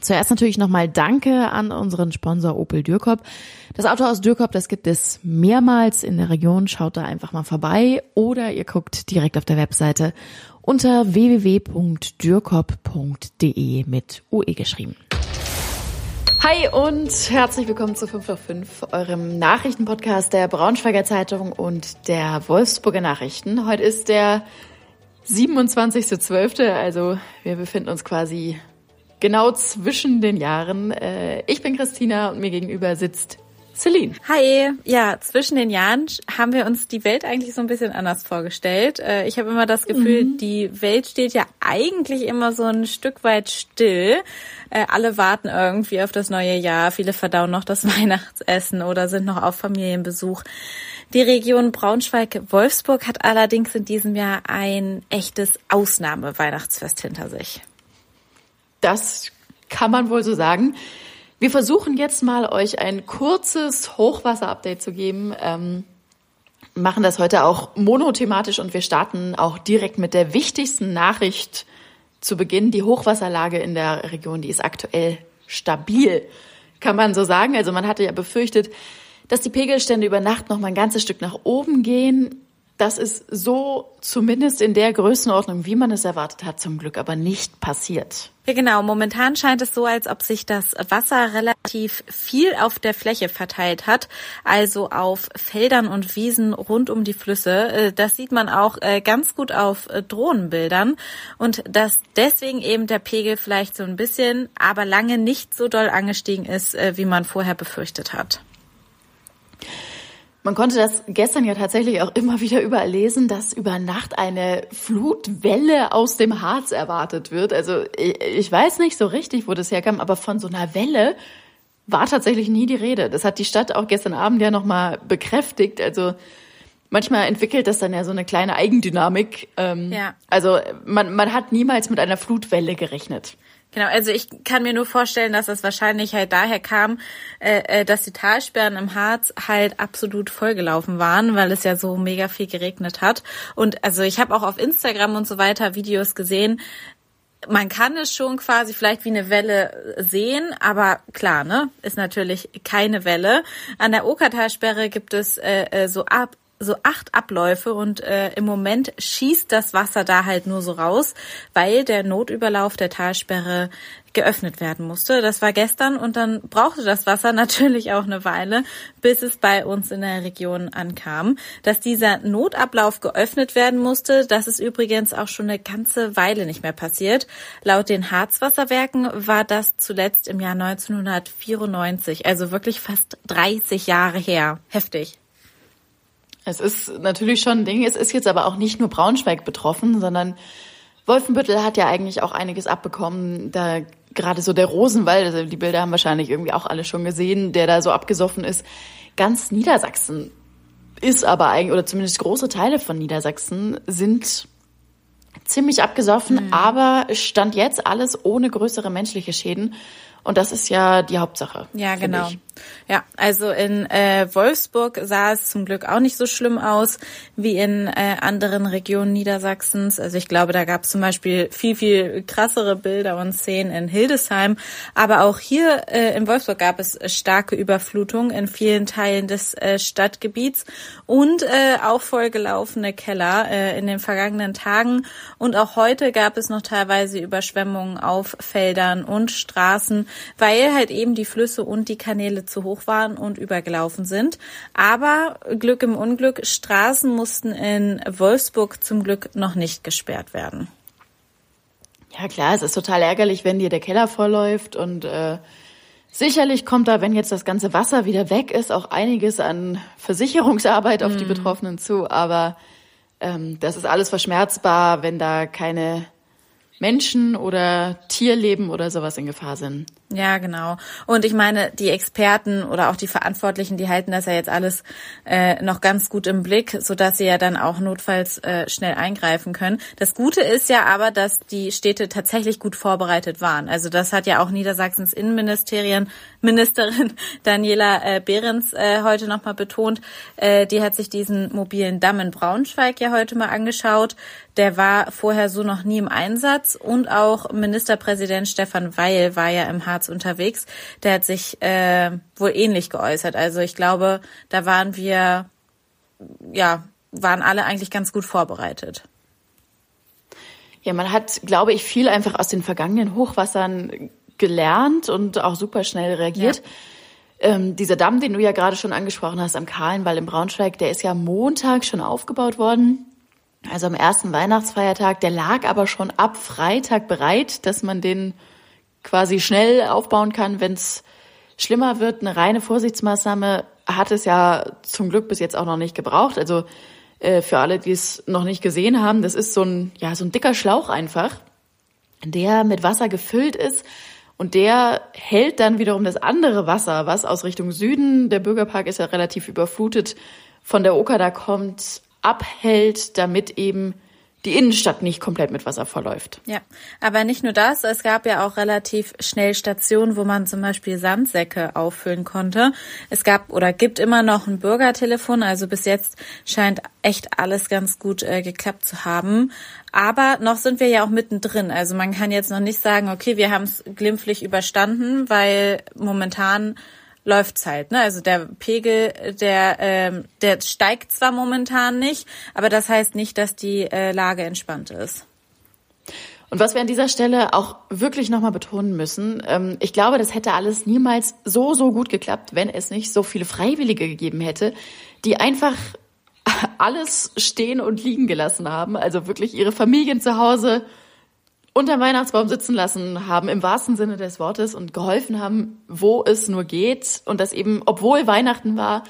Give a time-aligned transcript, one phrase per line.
[0.00, 3.22] Zuerst natürlich nochmal Danke an unseren Sponsor Opel Dürkop.
[3.74, 6.68] Das Auto aus Dürkop, das gibt es mehrmals in der Region.
[6.68, 10.12] Schaut da einfach mal vorbei oder ihr guckt direkt auf der Webseite
[10.62, 14.94] unter www.dürkop.de mit UE geschrieben.
[16.40, 22.42] Hi und herzlich willkommen zu 5 auf 5, eurem Nachrichtenpodcast der Braunschweiger Zeitung und der
[22.46, 23.66] Wolfsburger Nachrichten.
[23.66, 24.44] Heute ist der
[25.28, 28.60] 27.12., also wir befinden uns quasi
[29.20, 30.90] genau zwischen den Jahren.
[30.90, 33.38] Äh, ich bin Christina und mir gegenüber sitzt
[33.76, 34.14] Celine.
[34.26, 38.22] Hi, ja, zwischen den Jahren haben wir uns die Welt eigentlich so ein bisschen anders
[38.22, 39.00] vorgestellt.
[39.00, 40.38] Äh, ich habe immer das Gefühl, mhm.
[40.38, 44.16] die Welt steht ja eigentlich immer so ein Stück weit still.
[44.70, 46.90] Äh, alle warten irgendwie auf das neue Jahr.
[46.90, 50.42] Viele verdauen noch das Weihnachtsessen oder sind noch auf Familienbesuch.
[51.12, 57.60] Die Region Braunschweig-Wolfsburg hat allerdings in diesem Jahr ein echtes Ausnahme-Weihnachtsfest hinter sich.
[58.86, 59.32] Das
[59.68, 60.76] kann man wohl so sagen.
[61.40, 65.34] Wir versuchen jetzt mal, euch ein kurzes Hochwasser-Update zu geben.
[65.40, 65.82] Ähm,
[66.76, 71.66] machen das heute auch monothematisch und wir starten auch direkt mit der wichtigsten Nachricht
[72.20, 72.70] zu Beginn.
[72.70, 76.22] Die Hochwasserlage in der Region, die ist aktuell stabil,
[76.78, 77.56] kann man so sagen.
[77.56, 78.70] Also man hatte ja befürchtet,
[79.26, 82.45] dass die Pegelstände über Nacht noch mal ein ganzes Stück nach oben gehen.
[82.78, 87.16] Das ist so zumindest in der Größenordnung, wie man es erwartet hat, zum Glück aber
[87.16, 88.30] nicht passiert.
[88.46, 88.82] Ja, genau.
[88.82, 93.86] Momentan scheint es so, als ob sich das Wasser relativ viel auf der Fläche verteilt
[93.86, 94.08] hat,
[94.44, 97.68] also auf Feldern und Wiesen rund um die Flüsse.
[97.68, 100.96] Äh, das sieht man auch äh, ganz gut auf äh, Drohnenbildern
[101.38, 105.88] und dass deswegen eben der Pegel vielleicht so ein bisschen, aber lange nicht so doll
[105.88, 108.40] angestiegen ist, wie man vorher befürchtet hat.
[110.46, 114.62] Man konnte das gestern ja tatsächlich auch immer wieder überall lesen, dass über Nacht eine
[114.70, 117.52] Flutwelle aus dem Harz erwartet wird.
[117.52, 121.16] Also ich weiß nicht so richtig, wo das herkam, aber von so einer Welle
[121.88, 123.10] war tatsächlich nie die Rede.
[123.10, 125.80] Das hat die Stadt auch gestern Abend ja nochmal bekräftigt.
[125.80, 126.14] Also
[126.90, 129.48] manchmal entwickelt das dann ja so eine kleine Eigendynamik.
[129.56, 130.14] Ähm, ja.
[130.30, 133.36] Also man, man hat niemals mit einer Flutwelle gerechnet.
[133.72, 136.98] Genau, also ich kann mir nur vorstellen, dass das wahrscheinlich halt daher kam,
[137.40, 141.96] äh, äh, dass die Talsperren im Harz halt absolut vollgelaufen waren, weil es ja so
[141.96, 143.22] mega viel geregnet hat.
[143.54, 146.60] Und also ich habe auch auf Instagram und so weiter Videos gesehen,
[147.48, 152.48] man kann es schon quasi vielleicht wie eine Welle sehen, aber klar, ne, ist natürlich
[152.64, 153.44] keine Welle.
[153.78, 158.44] An der Okertalsperre gibt es äh, äh so ab so acht Abläufe und äh, im
[158.44, 161.14] Moment schießt das Wasser da halt nur so raus,
[161.52, 163.68] weil der Notüberlauf der Talsperre
[164.14, 165.20] geöffnet werden musste.
[165.20, 168.64] Das war gestern und dann brauchte das Wasser natürlich auch eine Weile,
[169.02, 171.36] bis es bei uns in der Region ankam.
[171.62, 176.62] Dass dieser Notablauf geöffnet werden musste, das ist übrigens auch schon eine ganze Weile nicht
[176.62, 177.26] mehr passiert.
[177.62, 184.58] Laut den Harzwasserwerken war das zuletzt im Jahr 1994, also wirklich fast 30 Jahre her.
[184.68, 185.18] Heftig.
[186.46, 187.84] Es ist natürlich schon ein Ding.
[187.84, 190.36] Es ist jetzt aber auch nicht nur Braunschweig betroffen, sondern
[191.04, 193.50] Wolfenbüttel hat ja eigentlich auch einiges abbekommen.
[193.50, 193.80] Da
[194.14, 197.66] gerade so der Rosenwald, also die Bilder haben wahrscheinlich irgendwie auch alle schon gesehen, der
[197.66, 198.64] da so abgesoffen ist.
[199.16, 200.30] Ganz Niedersachsen
[201.00, 204.46] ist aber eigentlich, oder zumindest große Teile von Niedersachsen sind
[205.44, 206.52] ziemlich abgesoffen, mhm.
[206.52, 209.74] aber stand jetzt alles ohne größere menschliche Schäden.
[210.26, 211.68] Und das ist ja die Hauptsache.
[211.72, 212.26] Ja, genau.
[212.28, 212.38] Ich.
[212.88, 216.98] Ja, also in äh, Wolfsburg sah es zum Glück auch nicht so schlimm aus
[217.36, 220.00] wie in äh, anderen Regionen Niedersachsens.
[220.00, 223.88] Also ich glaube, da gab es zum Beispiel viel, viel krassere Bilder und Szenen in
[223.88, 224.56] Hildesheim.
[224.94, 229.78] Aber auch hier äh, in Wolfsburg gab es starke Überflutungen in vielen Teilen des äh,
[229.78, 230.64] Stadtgebiets
[231.06, 235.06] und äh, auch vollgelaufene Keller äh, in den vergangenen Tagen.
[235.38, 240.06] Und auch heute gab es noch teilweise Überschwemmungen auf Feldern und Straßen
[240.38, 244.38] weil halt eben die Flüsse und die Kanäle zu hoch waren und übergelaufen sind.
[244.74, 250.68] Aber Glück im Unglück, Straßen mussten in Wolfsburg zum Glück noch nicht gesperrt werden.
[252.18, 255.38] Ja klar, es ist total ärgerlich, wenn dir der Keller vollläuft und äh,
[256.10, 261.02] sicherlich kommt da, wenn jetzt das ganze Wasser wieder weg ist, auch einiges an Versicherungsarbeit
[261.02, 261.18] auf mm.
[261.18, 261.28] die mhm.
[261.28, 262.10] Betroffenen zu.
[262.10, 262.56] Aber
[263.20, 266.06] ähm, das ist alles verschmerzbar, wenn da keine
[266.78, 269.86] Menschen oder Tierleben oder sowas in Gefahr sind.
[270.12, 270.76] Ja, genau.
[271.06, 274.84] Und ich meine, die Experten oder auch die Verantwortlichen, die halten das ja jetzt alles
[275.24, 278.94] äh, noch ganz gut im Blick, so dass sie ja dann auch notfalls äh, schnell
[278.94, 279.80] eingreifen können.
[279.96, 283.68] Das Gute ist ja aber, dass die Städte tatsächlich gut vorbereitet waren.
[283.68, 286.08] Also das hat ja auch Niedersachsens Innenministerien
[286.40, 290.00] Ministerin Daniela äh, Behrens äh, heute nochmal betont.
[290.36, 294.14] Äh, die hat sich diesen mobilen Damm in Braunschweig ja heute mal angeschaut.
[294.56, 299.64] der war vorher so noch nie im Einsatz und auch Ministerpräsident Stefan Weil war ja
[299.64, 300.66] im Harz unterwegs.
[301.02, 303.36] Der hat sich äh, wohl ähnlich geäußert.
[303.36, 305.48] Also ich glaube, da waren wir,
[306.52, 306.82] ja,
[307.12, 309.04] waren alle eigentlich ganz gut vorbereitet.
[310.82, 315.84] Ja, man hat, glaube ich, viel einfach aus den vergangenen Hochwassern gelernt und auch super
[315.84, 316.56] schnell reagiert.
[316.56, 316.62] Ja.
[317.38, 320.90] Ähm, dieser Damm, den du ja gerade schon angesprochen hast am Kahlenwall in Braunschweig, der
[320.90, 323.04] ist ja Montag schon aufgebaut worden.
[323.72, 328.34] Also am ersten Weihnachtsfeiertag, der lag aber schon ab Freitag bereit, dass man den
[329.02, 331.02] quasi schnell aufbauen kann, wenn es
[331.56, 332.20] schlimmer wird.
[332.20, 336.38] Eine reine Vorsichtsmaßnahme hat es ja zum Glück bis jetzt auch noch nicht gebraucht.
[336.38, 336.64] Also
[337.20, 340.24] äh, für alle, die es noch nicht gesehen haben, das ist so ein, ja, so
[340.24, 341.40] ein dicker Schlauch einfach,
[342.24, 343.84] der mit Wasser gefüllt ist
[344.36, 348.98] und der hält dann wiederum das andere Wasser, was aus Richtung Süden, der Bürgerpark ist
[348.98, 350.16] ja relativ überflutet,
[350.62, 353.94] von der Oker da kommt, abhält, damit eben
[354.44, 356.40] die Innenstadt nicht komplett mit Wasser verläuft.
[356.46, 356.60] Ja,
[357.00, 360.98] aber nicht nur das, es gab ja auch relativ schnell Stationen, wo man zum Beispiel
[360.98, 362.72] Sandsäcke auffüllen konnte.
[363.10, 367.98] Es gab oder gibt immer noch ein Bürgertelefon, also bis jetzt scheint echt alles ganz
[367.98, 369.50] gut äh, geklappt zu haben.
[369.90, 371.72] Aber noch sind wir ja auch mittendrin.
[371.72, 376.76] Also man kann jetzt noch nicht sagen, okay, wir haben es glimpflich überstanden, weil momentan
[377.26, 377.90] läuft's halt.
[377.90, 378.00] Ne?
[378.00, 383.56] Also der Pegel, der, ähm, der steigt zwar momentan nicht, aber das heißt nicht, dass
[383.56, 385.26] die äh, Lage entspannt ist.
[386.48, 390.34] Und was wir an dieser Stelle auch wirklich nochmal betonen müssen, ähm, ich glaube, das
[390.34, 394.72] hätte alles niemals so, so gut geklappt, wenn es nicht so viele Freiwillige gegeben hätte,
[395.24, 395.74] die einfach
[396.78, 398.96] alles stehen und liegen gelassen haben.
[398.96, 400.86] Also wirklich ihre Familien zu Hause
[401.76, 406.48] unter Weihnachtsbaum sitzen lassen haben, im wahrsten Sinne des Wortes, und geholfen haben, wo es
[406.48, 407.20] nur geht.
[407.26, 409.04] Und das eben, obwohl Weihnachten war,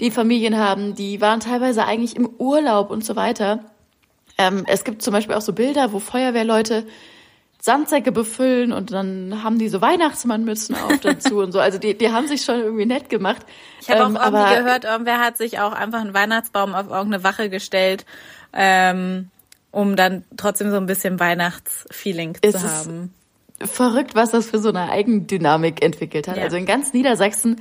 [0.00, 3.60] die Familien haben, die waren teilweise eigentlich im Urlaub und so weiter.
[4.38, 6.86] Ähm, es gibt zum Beispiel auch so Bilder, wo Feuerwehrleute
[7.60, 11.60] Sandsäcke befüllen und dann haben die so Weihnachtsmannmützen auf dazu und so.
[11.60, 13.44] Also die, die haben sich schon irgendwie nett gemacht.
[13.82, 17.24] Ich habe ähm, auch irgendwie gehört, irgendwer hat sich auch einfach einen Weihnachtsbaum auf irgendeine
[17.24, 18.06] Wache gestellt.
[18.54, 19.30] Ähm,
[19.76, 23.12] um dann trotzdem so ein bisschen Weihnachtsfeeling zu haben.
[23.60, 26.38] Verrückt, was das für so eine Eigendynamik entwickelt hat.
[26.38, 26.44] Ja.
[26.44, 27.60] Also in ganz Niedersachsen,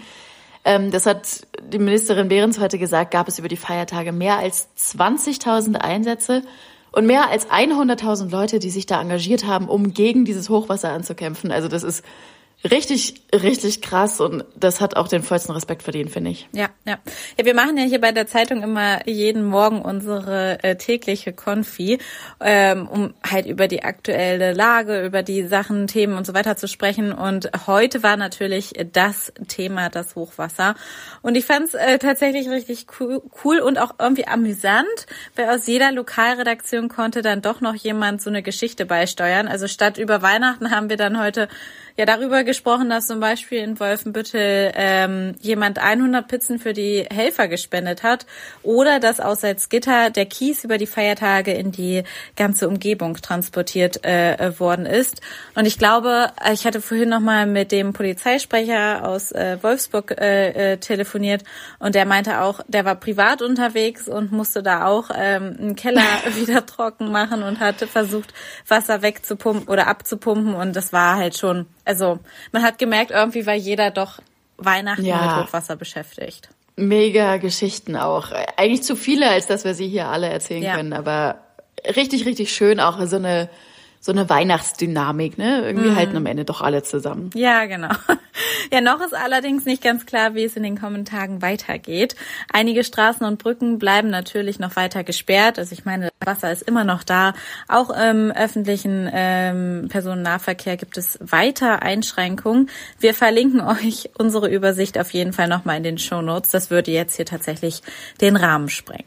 [0.64, 4.70] ähm, das hat die Ministerin Behrens heute gesagt, gab es über die Feiertage mehr als
[4.78, 6.44] 20.000 Einsätze
[6.94, 11.52] und mehr als 100.000 Leute, die sich da engagiert haben, um gegen dieses Hochwasser anzukämpfen.
[11.52, 12.02] Also das ist
[12.72, 16.48] richtig, richtig krass und das hat auch den vollsten Respekt verdient, finde ich.
[16.52, 16.98] Ja, ja.
[17.38, 22.00] Ja, wir machen ja hier bei der Zeitung immer jeden Morgen unsere äh, tägliche Konfi,
[22.40, 26.68] ähm, um halt über die aktuelle Lage, über die Sachen, Themen und so weiter zu
[26.68, 27.12] sprechen.
[27.12, 30.76] Und heute war natürlich das Thema das Hochwasser.
[31.22, 34.86] Und ich fand es äh, tatsächlich richtig cool, und auch irgendwie amüsant,
[35.36, 39.48] weil aus jeder Lokalredaktion konnte dann doch noch jemand so eine Geschichte beisteuern.
[39.48, 41.48] Also statt über Weihnachten haben wir dann heute
[41.98, 47.48] ja darüber gesprochen, dass zum Beispiel in Wolfenbüttel ähm, jemand 100 Pizzen für die Helfer
[47.48, 48.26] gespendet hat
[48.64, 52.04] oder dass aus Salzgitter der Kies über die Feiertage in die
[52.36, 55.22] ganze Umgebung transportiert äh, worden ist.
[55.56, 60.74] Und ich glaube, ich hatte vorhin noch mal mit dem Polizeisprecher aus äh, Wolfsburg äh,
[60.74, 61.44] äh, telefoniert
[61.80, 66.02] und der meinte auch, der war privat unterwegs und musste da auch ähm, einen Keller
[66.36, 68.34] wieder trocken machen und hatte versucht,
[68.68, 72.20] Wasser wegzupumpen oder abzupumpen und das war halt schon also
[72.52, 74.20] man hat gemerkt, irgendwie war jeder doch
[74.58, 75.38] Weihnachten ja.
[75.38, 76.50] mit Hochwasser beschäftigt.
[76.76, 78.32] Mega Geschichten auch.
[78.58, 80.76] Eigentlich zu viele, als dass wir sie hier alle erzählen ja.
[80.76, 81.40] können, aber
[81.96, 83.50] richtig, richtig schön auch so eine
[84.06, 85.64] so eine Weihnachtsdynamik, ne?
[85.66, 85.96] Irgendwie mm.
[85.96, 87.32] halten am Ende doch alle zusammen.
[87.34, 87.90] Ja, genau.
[88.72, 92.16] Ja, noch ist allerdings nicht ganz klar, wie es in den kommenden Tagen weitergeht.
[92.52, 95.58] Einige Straßen und Brücken bleiben natürlich noch weiter gesperrt.
[95.58, 97.34] Also ich meine, das Wasser ist immer noch da.
[97.70, 102.70] Auch im öffentlichen ähm, Personennahverkehr gibt es weiter Einschränkungen.
[103.00, 106.50] Wir verlinken euch unsere Übersicht auf jeden Fall nochmal in den Show Notes.
[106.50, 107.84] Das würde jetzt hier tatsächlich
[108.20, 109.06] den Rahmen sprengen.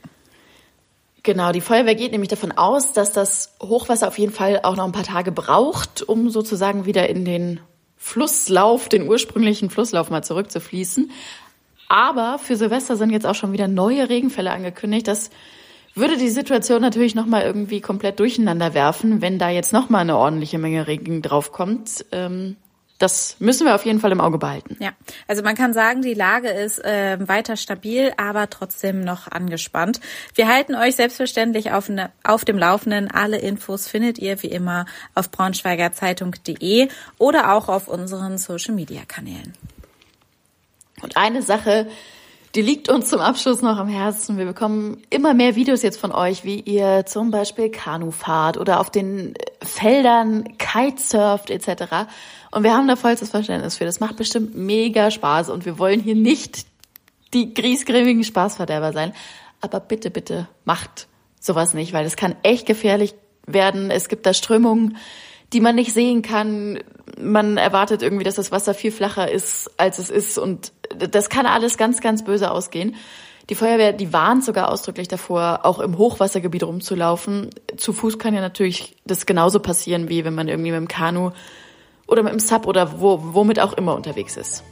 [1.29, 4.87] Genau, die Feuerwehr geht nämlich davon aus, dass das Hochwasser auf jeden Fall auch noch
[4.87, 7.61] ein paar Tage braucht, um sozusagen wieder in den
[7.99, 11.11] Flusslauf, den ursprünglichen Flusslauf mal zurückzufließen.
[11.87, 15.07] Aber für Silvester sind jetzt auch schon wieder neue Regenfälle angekündigt.
[15.07, 15.29] Das
[15.95, 20.57] würde die Situation natürlich nochmal irgendwie komplett durcheinander werfen, wenn da jetzt nochmal eine ordentliche
[20.57, 22.07] Menge Regen draufkommt.
[22.11, 22.57] Ähm,
[22.99, 24.77] das müssen wir auf jeden Fall im Auge behalten.
[24.81, 24.91] Ja,
[25.29, 30.01] also man kann sagen, die Lage ist äh, weiter stabil, aber trotzdem noch angespannt.
[30.35, 33.11] Wir halten euch selbstverständlich auf, ne, auf dem Laufenden.
[33.11, 36.89] Alle Infos findet ihr wie immer auf braunschweigerzeitung.de
[37.19, 39.55] oder auch auf unseren Social-Media-Kanälen.
[41.01, 41.87] Und eine Sache,
[42.55, 44.39] Die liegt uns zum Abschluss noch am Herzen.
[44.39, 48.81] Wir bekommen immer mehr Videos jetzt von euch, wie ihr zum Beispiel Kanu fahrt oder
[48.81, 52.07] auf den Feldern Kitesurft etc.
[52.51, 53.85] Und wir haben da vollstes Verständnis für.
[53.85, 56.67] Das macht bestimmt mega Spaß und wir wollen hier nicht
[57.35, 59.13] die griesgrämigen Spaßverderber sein.
[59.61, 61.07] Aber bitte, bitte macht
[61.41, 63.15] sowas nicht, weil es kann echt gefährlich
[63.47, 63.91] werden.
[63.91, 64.97] Es gibt da Strömungen,
[65.53, 66.79] die man nicht sehen kann.
[67.21, 70.39] Man erwartet irgendwie, dass das Wasser viel flacher ist, als es ist.
[70.39, 72.95] Und das kann alles ganz, ganz böse ausgehen.
[73.51, 77.49] Die Feuerwehr, die warnt sogar ausdrücklich davor, auch im Hochwassergebiet rumzulaufen.
[77.79, 81.31] Zu Fuß kann ja natürlich das genauso passieren, wie wenn man irgendwie mit dem Kanu
[82.07, 84.65] oder mit dem Sub oder wo, womit auch immer unterwegs ist.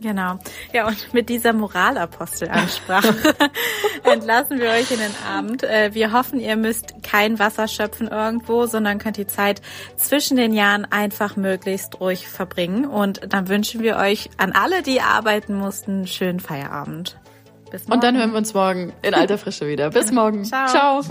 [0.00, 0.38] Genau.
[0.72, 3.14] Ja, und mit dieser Moralapostelansprache
[4.04, 5.62] entlassen wir euch in den Abend.
[5.62, 9.60] Äh, wir hoffen, ihr müsst kein Wasser schöpfen irgendwo, sondern könnt die Zeit
[9.96, 12.86] zwischen den Jahren einfach möglichst ruhig verbringen.
[12.86, 17.18] Und dann wünschen wir euch an alle, die arbeiten mussten, einen schönen Feierabend.
[17.70, 17.92] Bis morgen.
[17.92, 19.90] Und dann hören wir uns morgen in alter Frische wieder.
[19.90, 20.44] Bis morgen.
[20.44, 20.68] Ciao.
[20.68, 21.02] Ciao.